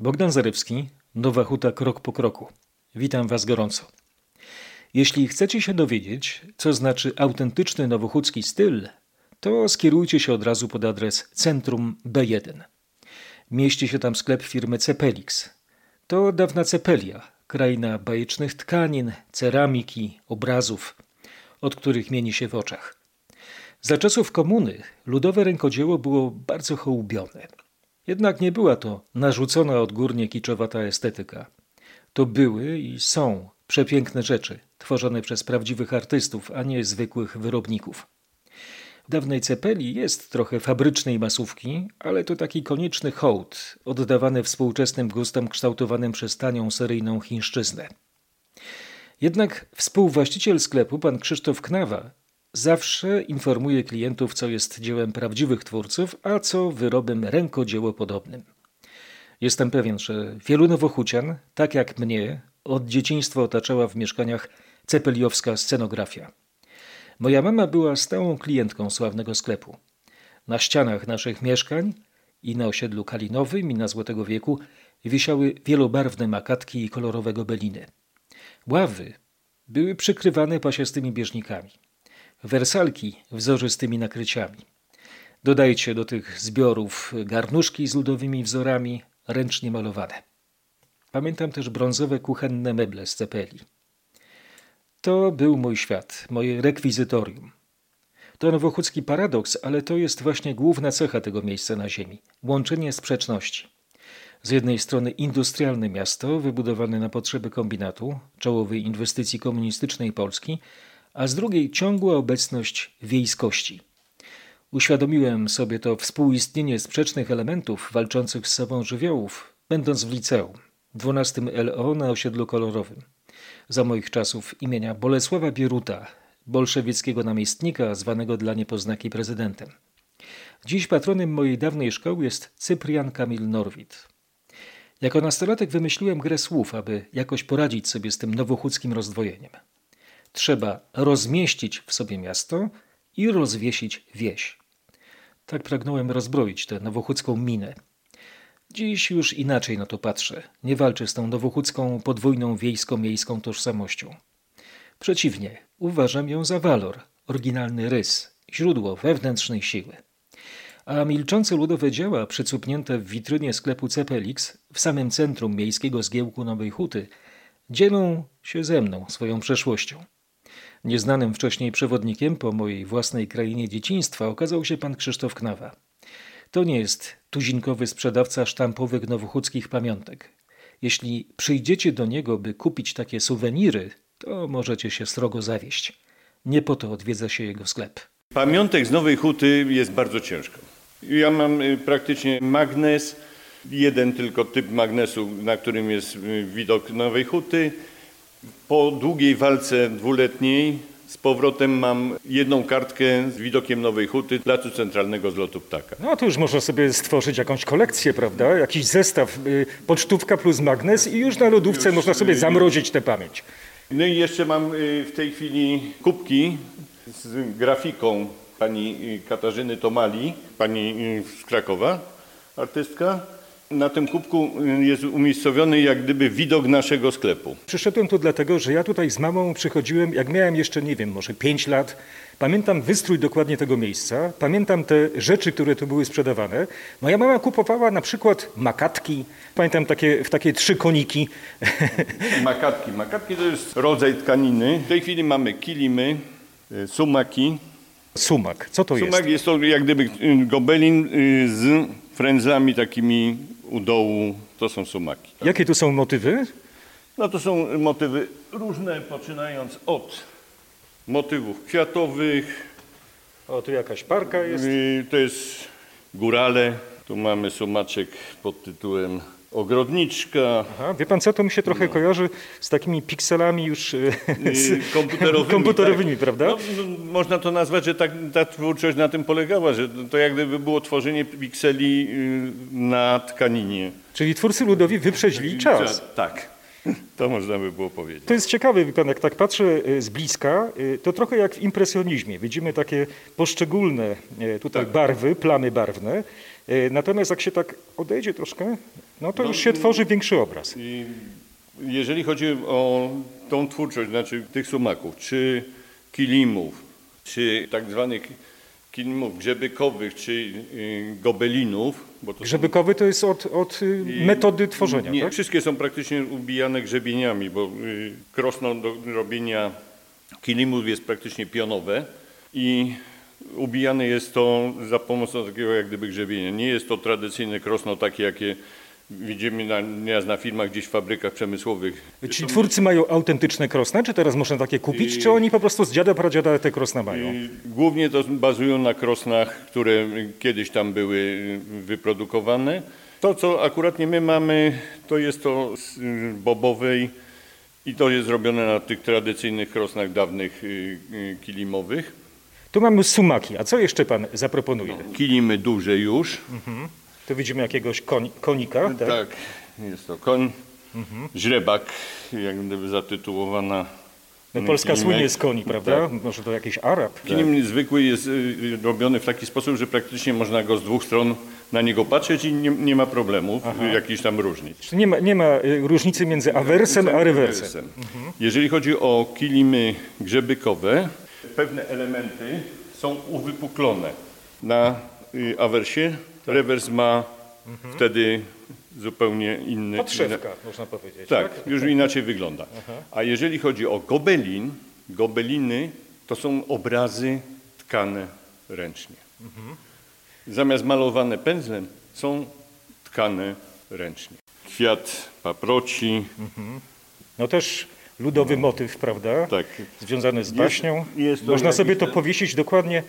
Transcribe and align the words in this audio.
Bogdan 0.00 0.32
Zarewski, 0.32 0.88
Nowa 1.14 1.44
Huta 1.44 1.72
Krok 1.72 2.00
po 2.00 2.12
Kroku. 2.12 2.46
Witam 2.94 3.28
Was 3.28 3.44
gorąco. 3.44 3.86
Jeśli 4.94 5.28
chcecie 5.28 5.62
się 5.62 5.74
dowiedzieć, 5.74 6.40
co 6.56 6.72
znaczy 6.72 7.12
autentyczny 7.16 7.88
nowochódzki 7.88 8.42
styl, 8.42 8.88
to 9.40 9.68
skierujcie 9.68 10.20
się 10.20 10.32
od 10.32 10.42
razu 10.42 10.68
pod 10.68 10.84
adres 10.84 11.28
Centrum 11.32 11.96
B1. 12.06 12.60
Mieści 13.50 13.88
się 13.88 13.98
tam 13.98 14.14
sklep 14.14 14.42
firmy 14.42 14.78
Cepelix. 14.78 15.50
To 16.06 16.32
dawna 16.32 16.64
Cepelia, 16.64 17.32
kraina 17.46 17.98
bajecznych 17.98 18.54
tkanin, 18.54 19.12
ceramiki, 19.32 20.20
obrazów, 20.28 20.96
od 21.60 21.76
których 21.76 22.10
mieni 22.10 22.32
się 22.32 22.48
w 22.48 22.54
oczach. 22.54 23.00
Za 23.80 23.98
czasów 23.98 24.32
komuny 24.32 24.82
ludowe 25.06 25.44
rękodzieło 25.44 25.98
było 25.98 26.30
bardzo 26.30 26.76
hołubione. 26.76 27.48
Jednak 28.10 28.40
nie 28.40 28.52
była 28.52 28.76
to 28.76 29.04
narzucona 29.14 29.80
odgórnie 29.80 30.28
kiczowata 30.28 30.82
estetyka. 30.82 31.50
To 32.12 32.26
były 32.26 32.78
i 32.78 33.00
są 33.00 33.48
przepiękne 33.66 34.22
rzeczy, 34.22 34.60
tworzone 34.78 35.22
przez 35.22 35.44
prawdziwych 35.44 35.94
artystów, 35.94 36.50
a 36.50 36.62
nie 36.62 36.84
zwykłych 36.84 37.38
wyrobników. 37.38 38.06
W 39.08 39.10
dawnej 39.10 39.40
cepeli 39.40 39.94
jest 39.94 40.32
trochę 40.32 40.60
fabrycznej 40.60 41.18
masówki, 41.18 41.88
ale 41.98 42.24
to 42.24 42.36
taki 42.36 42.62
konieczny 42.62 43.10
hołd, 43.10 43.78
oddawany 43.84 44.42
współczesnym 44.42 45.08
gustom 45.08 45.48
kształtowanym 45.48 46.12
przez 46.12 46.36
tanią 46.36 46.70
seryjną 46.70 47.20
chińszczyznę. 47.20 47.88
Jednak 49.20 49.66
współwłaściciel 49.74 50.60
sklepu, 50.60 50.98
pan 50.98 51.18
Krzysztof 51.18 51.60
Knawa, 51.60 52.10
zawsze 52.52 53.22
informuje 53.22 53.84
klientów, 53.84 54.34
co 54.34 54.48
jest 54.48 54.80
dziełem 54.80 55.12
prawdziwych 55.12 55.64
twórców, 55.64 56.16
a 56.22 56.40
co 56.40 56.70
wyrobem 56.70 57.24
rękodziełopodobnym. 57.24 58.42
Jestem 59.40 59.70
pewien, 59.70 59.98
że 59.98 60.36
wielu 60.46 60.68
nowochucian, 60.68 61.36
tak 61.54 61.74
jak 61.74 61.98
mnie, 61.98 62.40
od 62.64 62.86
dzieciństwa 62.86 63.42
otaczała 63.42 63.88
w 63.88 63.96
mieszkaniach 63.96 64.48
cepeliowska 64.86 65.56
scenografia. 65.56 66.32
Moja 67.18 67.42
mama 67.42 67.66
była 67.66 67.96
stałą 67.96 68.38
klientką 68.38 68.90
sławnego 68.90 69.34
sklepu. 69.34 69.76
Na 70.48 70.58
ścianach 70.58 71.06
naszych 71.06 71.42
mieszkań 71.42 71.94
i 72.42 72.56
na 72.56 72.66
osiedlu 72.66 73.04
Kalinowym 73.04 73.70
i 73.70 73.74
na 73.74 73.88
Złotego 73.88 74.24
Wieku 74.24 74.58
wisiały 75.04 75.54
wielobarwne 75.66 76.28
makatki 76.28 76.84
i 76.84 76.90
kolorowe 76.90 77.32
gobeliny. 77.32 77.86
Ławy 78.66 79.12
były 79.68 79.94
przykrywane 79.94 80.60
pasiastymi 80.60 81.12
bieżnikami. 81.12 81.70
Wersalki 82.44 83.16
wzorzystymi 83.32 83.98
nakryciami. 83.98 84.58
Dodajcie 85.44 85.94
do 85.94 86.04
tych 86.04 86.40
zbiorów 86.40 87.14
garnuszki 87.24 87.86
z 87.86 87.94
ludowymi 87.94 88.44
wzorami, 88.44 89.02
ręcznie 89.28 89.70
malowane. 89.70 90.22
Pamiętam 91.12 91.52
też 91.52 91.70
brązowe 91.70 92.18
kuchenne 92.18 92.74
meble 92.74 93.06
z 93.06 93.14
cepeli. 93.14 93.58
To 95.00 95.32
był 95.32 95.56
mój 95.56 95.76
świat, 95.76 96.26
moje 96.30 96.62
rekwizytorium. 96.62 97.52
To 98.38 98.52
nowochódzki 98.52 99.02
paradoks, 99.02 99.58
ale 99.62 99.82
to 99.82 99.96
jest 99.96 100.22
właśnie 100.22 100.54
główna 100.54 100.92
cecha 100.92 101.20
tego 101.20 101.42
miejsca 101.42 101.76
na 101.76 101.88
ziemi 101.88 102.22
łączenie 102.42 102.92
sprzeczności. 102.92 103.68
Z 104.42 104.50
jednej 104.50 104.78
strony 104.78 105.10
industrialne 105.10 105.88
miasto 105.88 106.38
wybudowane 106.38 106.98
na 106.98 107.08
potrzeby 107.08 107.50
kombinatu, 107.50 108.18
czołowej 108.38 108.86
inwestycji 108.86 109.38
komunistycznej 109.38 110.12
Polski, 110.12 110.58
a 111.14 111.26
z 111.26 111.34
drugiej 111.34 111.70
ciągła 111.70 112.16
obecność 112.16 112.96
wiejskości. 113.02 113.80
Uświadomiłem 114.70 115.48
sobie 115.48 115.78
to 115.78 115.96
współistnienie 115.96 116.78
sprzecznych 116.78 117.30
elementów 117.30 117.90
walczących 117.92 118.48
z 118.48 118.52
sobą 118.52 118.82
żywiołów, 118.82 119.54
będąc 119.68 120.04
w 120.04 120.12
liceum, 120.12 120.52
12 120.94 121.42
LO 121.64 121.94
na 121.94 122.10
osiedlu 122.10 122.46
kolorowym. 122.46 123.02
Za 123.68 123.84
moich 123.84 124.10
czasów 124.10 124.62
imienia 124.62 124.94
Bolesława 124.94 125.52
Bieruta, 125.52 126.06
bolszewieckiego 126.46 127.22
namiestnika 127.22 127.94
zwanego 127.94 128.36
dla 128.36 128.54
niepoznaki 128.54 129.10
prezydentem. 129.10 129.68
Dziś 130.66 130.86
patronem 130.86 131.32
mojej 131.32 131.58
dawnej 131.58 131.92
szkoły 131.92 132.24
jest 132.24 132.52
Cyprian 132.56 133.10
Kamil 133.10 133.48
Norwid. 133.48 134.08
Jako 135.00 135.20
nastolatek 135.20 135.70
wymyśliłem 135.70 136.18
grę 136.18 136.38
słów, 136.38 136.74
aby 136.74 137.06
jakoś 137.12 137.44
poradzić 137.44 137.88
sobie 137.88 138.10
z 138.10 138.18
tym 138.18 138.34
nowochódzkim 138.34 138.92
rozdwojeniem. 138.92 139.50
Trzeba 140.32 140.80
rozmieścić 140.92 141.80
w 141.86 141.92
sobie 141.92 142.18
miasto 142.18 142.68
i 143.16 143.30
rozwiesić 143.30 144.04
wieś. 144.14 144.58
Tak 145.46 145.62
pragnąłem 145.62 146.10
rozbroić 146.10 146.66
tę 146.66 146.80
nowochódzką 146.80 147.36
minę. 147.36 147.74
Dziś 148.72 149.10
już 149.10 149.32
inaczej 149.32 149.78
na 149.78 149.86
to 149.86 149.98
patrzę. 149.98 150.42
Nie 150.62 150.76
walczę 150.76 151.06
z 151.06 151.14
tą 151.14 151.26
nowochódzką 151.26 152.00
podwójną 152.00 152.56
wiejsko-miejską 152.56 153.40
tożsamością. 153.40 154.14
Przeciwnie, 154.98 155.58
uważam 155.78 156.28
ją 156.28 156.44
za 156.44 156.60
walor, 156.60 157.00
oryginalny 157.26 157.88
rys, 157.88 158.36
źródło 158.52 158.96
wewnętrznej 158.96 159.62
siły. 159.62 159.96
A 160.84 161.04
milczące 161.04 161.56
ludowe 161.56 161.90
dzieła 161.90 162.26
przycupnięte 162.26 162.98
w 162.98 163.06
witrynie 163.06 163.52
sklepu 163.52 163.88
Cepelix 163.88 164.58
w 164.72 164.80
samym 164.80 165.10
centrum 165.10 165.56
miejskiego 165.56 166.02
zgiełku 166.02 166.44
Nowej 166.44 166.70
Huty 166.70 167.08
dzielą 167.70 168.24
się 168.42 168.64
ze 168.64 168.82
mną 168.82 169.06
swoją 169.08 169.40
przeszłością. 169.40 170.04
Nieznanym 170.84 171.34
wcześniej 171.34 171.72
przewodnikiem 171.72 172.36
po 172.36 172.52
mojej 172.52 172.84
własnej 172.84 173.28
krainie 173.28 173.68
dzieciństwa 173.68 174.26
okazał 174.26 174.64
się 174.64 174.76
pan 174.76 174.94
Krzysztof 174.96 175.34
Knawa. 175.34 175.76
To 176.50 176.64
nie 176.64 176.78
jest 176.78 177.16
tuzinkowy 177.30 177.86
sprzedawca 177.86 178.46
sztampowych 178.46 179.08
nowochódzkich 179.08 179.68
pamiątek. 179.68 180.28
Jeśli 180.82 181.28
przyjdziecie 181.36 181.92
do 181.92 182.06
niego, 182.06 182.38
by 182.38 182.54
kupić 182.54 182.94
takie 182.94 183.20
suweniry, 183.20 183.90
to 184.18 184.48
możecie 184.48 184.90
się 184.90 185.06
srogo 185.06 185.42
zawieść. 185.42 185.92
Nie 186.44 186.62
po 186.62 186.76
to 186.76 186.92
odwiedza 186.92 187.28
się 187.28 187.44
jego 187.44 187.66
sklep. 187.66 188.00
Pamiątek 188.34 188.86
z 188.86 188.90
Nowej 188.90 189.16
Huty 189.16 189.66
jest 189.68 189.92
bardzo 189.92 190.20
ciężko. 190.20 190.58
Ja 191.02 191.30
mam 191.30 191.62
y, 191.62 191.78
praktycznie 191.78 192.38
magnes, 192.40 193.16
jeden 193.70 194.12
tylko 194.12 194.44
typ 194.44 194.70
magnesu, 194.70 195.30
na 195.42 195.56
którym 195.56 195.90
jest 195.90 196.16
y, 196.16 196.44
widok 196.54 196.90
Nowej 196.90 197.24
Huty. 197.24 197.72
Po 198.68 198.90
długiej 198.90 199.36
walce 199.36 199.90
dwuletniej 199.90 200.78
z 201.06 201.16
powrotem 201.16 201.78
mam 201.78 202.16
jedną 202.24 202.64
kartkę 202.64 203.30
z 203.30 203.36
widokiem 203.36 203.80
Nowej 203.80 204.06
Huty, 204.06 204.40
Placu 204.40 204.70
Centralnego 204.70 205.30
z 205.30 205.36
lotu 205.36 205.60
ptaka. 205.60 205.96
No 206.00 206.16
to 206.16 206.24
już 206.24 206.36
można 206.36 206.60
sobie 206.60 206.92
stworzyć 206.92 207.38
jakąś 207.38 207.64
kolekcję, 207.64 208.14
prawda? 208.14 208.58
Jakiś 208.58 208.86
zestaw, 208.86 209.38
y, 209.46 209.66
pocztówka 209.86 210.36
plus 210.36 210.60
magnes 210.60 211.06
i 211.06 211.18
już 211.18 211.38
na 211.38 211.48
lodówce 211.48 211.88
już, 211.88 211.96
można 211.96 212.14
sobie 212.14 212.34
zamrozić 212.34 212.90
tę 212.90 213.00
pamięć. 213.00 213.44
No 213.90 214.06
i 214.06 214.16
jeszcze 214.16 214.44
mam 214.44 214.74
y, 214.74 215.04
w 215.04 215.12
tej 215.16 215.30
chwili 215.30 215.80
kubki 216.02 216.56
z 217.06 217.56
grafiką 217.58 218.26
pani 218.58 218.96
y, 219.02 219.28
Katarzyny 219.28 219.76
Tomali, 219.76 220.32
pani 220.58 220.94
z 221.40 221.44
Krakowa, 221.44 221.98
artystka 222.56 223.20
na 223.70 223.88
tym 223.88 224.08
kubku 224.08 224.50
y, 224.80 224.84
jest 224.84 225.04
umiejscowiony 225.04 225.80
jak 225.80 226.02
gdyby 226.02 226.30
widok 226.30 226.66
naszego 226.66 227.12
sklepu. 227.12 227.56
Przyszedłem 227.66 228.08
tu 228.08 228.18
dlatego, 228.18 228.58
że 228.58 228.72
ja 228.72 228.84
tutaj 228.84 229.10
z 229.10 229.18
mamą 229.18 229.54
przychodziłem, 229.54 230.14
jak 230.14 230.28
miałem 230.28 230.56
jeszcze, 230.56 230.82
nie 230.82 230.96
wiem, 230.96 231.12
może 231.12 231.34
5 231.34 231.66
lat. 231.66 231.96
Pamiętam 232.38 232.82
wystrój 232.82 233.18
dokładnie 233.18 233.56
tego 233.56 233.76
miejsca, 233.76 234.32
pamiętam 234.38 234.84
te 234.84 235.08
rzeczy, 235.16 235.52
które 235.52 235.76
tu 235.76 235.86
były 235.86 236.04
sprzedawane. 236.04 236.66
Moja 237.02 237.18
mama 237.18 237.38
kupowała 237.38 237.90
na 237.90 238.00
przykład 238.00 238.48
makatki, 238.56 239.24
pamiętam 239.54 239.86
takie, 239.86 240.24
w 240.24 240.30
takie 240.30 240.52
trzy 240.52 240.76
koniki. 240.76 241.28
Makatki. 242.42 242.92
Makatki 242.92 243.36
to 243.36 243.44
jest 243.44 243.76
rodzaj 243.76 244.14
tkaniny. 244.14 244.78
W 244.84 244.88
tej 244.88 245.00
chwili 245.00 245.24
mamy 245.24 245.54
kilimy, 245.54 246.16
y, 246.72 246.88
sumaki. 246.88 247.58
Sumak, 248.18 248.70
co 248.70 248.84
to 248.84 248.94
Sumak 248.94 249.02
jest? 249.06 249.16
Sumak 249.16 249.30
jest 249.30 249.44
to 249.44 249.58
jak 249.58 249.84
gdyby 249.84 250.02
y, 250.02 250.46
gobelin 250.46 251.08
z 251.46 251.88
frędzlami 252.14 252.74
takimi 252.74 253.36
u 253.70 253.80
dołu, 253.80 254.34
to 254.58 254.68
są 254.68 254.84
sumaki. 254.84 255.32
Tak? 255.38 255.46
Jakie 255.46 255.64
tu 255.64 255.74
są 255.74 255.92
motywy? 255.92 256.46
No 257.18 257.28
to 257.28 257.40
są 257.40 257.78
motywy 257.78 258.28
różne, 258.52 259.00
poczynając 259.00 259.78
od 259.86 260.22
motywów 261.08 261.64
kwiatowych. 261.64 262.66
O, 263.48 263.62
tu 263.62 263.72
jakaś 263.72 264.04
parka 264.04 264.38
jest. 264.42 264.64
Y, 264.64 265.06
to 265.10 265.16
jest 265.16 265.68
górale. 266.14 266.72
Tu 267.06 267.16
mamy 267.16 267.50
sumaczek 267.50 268.08
pod 268.42 268.62
tytułem 268.62 269.20
ogrodniczka. 269.52 270.64
Aha, 270.70 270.94
wie 270.94 271.06
pan 271.06 271.20
co, 271.20 271.32
to 271.32 271.44
mi 271.44 271.50
się 271.50 271.62
trochę 271.62 271.84
no. 271.84 271.92
kojarzy 271.92 272.28
z 272.60 272.68
takimi 272.68 273.02
pikselami 273.02 273.64
już 273.64 273.94
y, 273.94 274.12
z 274.52 274.92
komputerowymi, 274.92 275.50
komputerowymi 275.50 276.10
tak. 276.10 276.20
prawda? 276.20 276.46
No, 276.46 276.56
no, 276.76 277.04
można 277.12 277.38
to 277.38 277.50
nazwać, 277.50 277.84
że 277.84 277.94
tak, 277.94 278.10
ta 278.32 278.44
twórczość 278.44 278.96
na 278.96 279.08
tym 279.08 279.24
polegała, 279.24 279.72
że 279.72 279.88
to 279.88 280.18
jak 280.18 280.32
gdyby 280.32 280.58
było 280.58 280.80
tworzenie 280.80 281.24
pikseli 281.24 282.08
y, 282.10 282.52
na 282.72 283.20
tkaninie. 283.20 283.92
Czyli 284.14 284.34
twórcy 284.34 284.64
ludowi 284.64 284.98
wyprzedzili 284.98 285.58
czas. 285.58 286.02
Tak. 286.14 286.50
To 287.16 287.28
można 287.28 287.58
by 287.58 287.72
było 287.72 287.90
powiedzieć. 287.90 288.24
To 288.24 288.34
jest 288.34 288.46
ciekawe, 288.46 288.84
pan, 288.84 289.08
jak 289.08 289.20
tak 289.20 289.34
patrzę 289.34 289.64
y, 289.64 290.02
z 290.02 290.08
bliska, 290.08 290.72
to 291.02 291.12
trochę 291.12 291.36
jak 291.36 291.54
w 291.54 291.62
impresjonizmie. 291.62 292.38
Widzimy 292.38 292.72
takie 292.72 293.06
poszczególne 293.36 294.16
tutaj 294.60 294.82
tak. 294.82 294.92
barwy, 294.92 295.36
plamy 295.36 295.70
barwne. 295.70 296.24
Natomiast 296.90 297.30
jak 297.30 297.40
się 297.40 297.50
tak 297.50 297.74
odejdzie 297.96 298.34
troszkę, 298.34 298.76
No 299.20 299.32
to 299.32 299.42
już 299.44 299.56
się 299.56 299.72
tworzy 299.72 300.04
większy 300.04 300.36
obraz. 300.36 300.74
I 300.76 301.04
jeżeli 301.80 302.22
chodzi 302.22 302.46
o 302.66 303.10
tą 303.50 303.68
twórczość, 303.68 304.10
znaczy 304.10 304.42
tych 304.52 304.66
sumaków, 304.66 305.16
czy 305.16 305.64
kilimów, 306.12 306.82
czy 307.24 307.68
tak 307.70 307.90
zwanych 307.90 308.28
kilimów 308.92 309.38
grzebykowych, 309.38 310.14
czy 310.14 310.32
y, 310.74 311.16
gobelinów, 311.22 312.04
bo 312.22 312.32
to 312.32 312.38
są- 312.38 312.44
Grzebykowy 312.44 312.94
to 312.94 313.04
jest 313.04 313.24
od, 313.24 313.46
od 313.46 313.82
y, 313.82 314.04
metody 314.26 314.68
tworzenia, 314.68 315.10
Nie, 315.10 315.22
tak? 315.22 315.32
wszystkie 315.32 315.60
są 315.60 315.76
praktycznie 315.76 316.22
ubijane 316.24 316.82
grzebieniami, 316.82 317.50
bo 317.50 317.64
y, 317.84 318.12
krosno 318.32 318.74
do 318.74 318.96
robienia 319.06 319.70
kilimów 320.42 320.88
jest 320.88 321.04
praktycznie 321.04 321.46
pionowe 321.46 322.04
i 322.54 322.94
ubijane 323.56 324.06
jest 324.06 324.34
to 324.34 324.72
za 324.88 324.98
pomocą 324.98 325.46
takiego 325.46 325.74
jak 325.74 325.86
gdyby 325.88 326.08
grzebienia. 326.08 326.50
Nie 326.50 326.66
jest 326.66 326.88
to 326.88 326.96
tradycyjne 326.96 327.60
krosno 327.60 327.96
takie, 327.96 328.22
jakie 328.22 328.56
widzimy 329.10 329.64
na, 329.64 329.80
nieraz 329.80 330.26
na 330.26 330.36
filmach 330.36 330.70
gdzieś 330.70 330.84
w 330.86 330.90
fabrykach 330.90 331.32
przemysłowych. 331.32 332.02
Ci 332.30 332.46
twórcy 332.46 332.82
mają 332.82 333.06
autentyczne 333.08 333.68
krosna, 333.68 334.02
czy 334.02 334.14
teraz 334.14 334.36
można 334.36 334.56
takie 334.56 334.78
kupić, 334.78 335.18
czy 335.22 335.30
oni 335.30 335.50
po 335.50 335.60
prostu 335.60 335.84
z 335.84 335.92
dziada 335.92 336.14
pradziada 336.14 336.58
te 336.58 336.70
krosna 336.70 337.02
mają? 337.02 337.32
Głównie 337.64 338.10
to 338.10 338.24
bazują 338.28 338.78
na 338.78 338.94
krosnach, 338.94 339.66
które 339.66 340.06
kiedyś 340.38 340.70
tam 340.70 340.92
były 340.92 341.38
wyprodukowane. 341.86 342.82
To, 343.20 343.34
co 343.34 343.62
akuratnie 343.62 344.06
my 344.06 344.20
mamy, 344.20 344.78
to 345.06 345.18
jest 345.18 345.42
to 345.42 345.76
z 345.76 345.98
y, 345.98 346.34
bobowej 346.44 347.10
i 347.86 347.94
to 347.94 348.10
jest 348.10 348.26
zrobione 348.26 348.66
na 348.66 348.80
tych 348.80 349.02
tradycyjnych 349.02 349.70
krosnach 349.70 350.12
dawnych 350.12 350.64
y, 350.64 350.98
y, 351.12 351.36
kilimowych. 351.42 352.12
Tu 352.72 352.80
mamy 352.80 353.04
sumaki, 353.04 353.58
a 353.58 353.64
co 353.64 353.78
jeszcze 353.78 354.04
pan 354.04 354.26
zaproponuje? 354.32 354.96
Kilimy 355.16 355.58
duże 355.58 355.98
już. 355.98 356.38
Tu 357.30 357.36
widzimy 357.36 357.62
jakiegoś 357.62 358.00
koń, 358.00 358.30
konika, 358.40 358.90
tak? 358.98 359.08
Tak, 359.08 359.28
jest 359.78 360.06
to 360.06 360.16
koń, 360.16 360.52
źrebak, 361.36 361.82
jak 362.32 362.66
gdyby 362.66 362.88
zatytułowana. 362.88 363.86
No, 364.54 364.62
Polska 364.62 364.96
słynie 364.96 365.28
z 365.28 365.36
koni, 365.36 365.62
prawda? 365.62 366.08
Może 366.24 366.42
to 366.42 366.52
jakiś 366.52 366.78
Arab? 366.78 367.22
Kilim 367.22 367.64
zwykły 367.64 368.02
jest 368.02 368.26
y, 368.26 368.30
y, 368.30 368.78
robiony 368.82 369.20
w 369.20 369.24
taki 369.24 369.46
sposób, 369.46 369.76
że 369.76 369.86
praktycznie 369.86 370.32
można 370.32 370.62
go 370.62 370.76
z 370.76 370.82
dwóch 370.82 371.04
stron 371.04 371.34
na 371.72 371.82
niego 371.82 372.04
patrzeć 372.04 372.44
i 372.44 372.52
nie, 372.52 372.70
nie 372.70 372.96
ma 372.96 373.06
problemów, 373.06 373.62
y, 373.82 373.94
jakichś 373.94 374.22
tam 374.22 374.40
różnic. 374.40 374.92
Nie 374.92 375.06
ma, 375.06 375.18
nie 375.18 375.34
ma 375.34 375.58
y, 375.64 375.80
różnicy 375.84 376.26
między 376.26 376.54
awersem 376.54 377.08
a 377.08 377.24
rewersem? 377.24 377.88
Jeżeli 378.40 378.68
chodzi 378.68 378.98
o 378.98 379.34
kilimy 379.38 379.94
grzebykowe, 380.20 381.08
pewne 381.56 381.88
elementy 381.88 382.62
są 382.98 383.16
uwypuklone. 383.28 384.10
Na 384.62 385.00
awersie 385.58 386.16
rewers 386.52 386.88
ma 386.88 387.24
wtedy 387.94 388.40
zupełnie 388.98 389.58
inny... 389.66 389.96
Podszewka, 389.96 390.48
można 390.64 390.86
powiedzieć. 390.86 391.28
Tak, 391.28 391.50
już 391.66 391.82
inaczej 391.82 392.22
wygląda. 392.22 392.66
A 393.10 393.22
jeżeli 393.22 393.58
chodzi 393.58 393.86
o 393.86 393.98
gobelin, 393.98 394.70
gobeliny 395.08 395.90
to 396.26 396.36
są 396.36 396.66
obrazy 396.68 397.40
tkane 397.78 398.26
ręcznie. 398.68 399.16
Zamiast 400.46 400.84
malowane 400.84 401.38
pędzlem 401.38 401.86
są 402.14 402.46
tkane 403.04 403.54
ręcznie. 403.90 404.36
Kwiat 404.66 405.28
paproci, 405.42 406.24
No 407.38 407.48
też 407.48 407.86
ludowy 408.20 408.56
motyw, 408.56 408.96
prawda? 408.96 409.46
tak. 409.46 409.66
Związany 410.00 410.44
z 410.44 410.48
Jest- 410.48 410.58
baśnią. 410.58 411.04
jest 411.16 411.46
to 411.46 411.52
Można 411.52 411.72
sobie 411.72 411.96
to 411.96 412.06
powiesić 412.06 412.54
dokładnie 412.54 413.02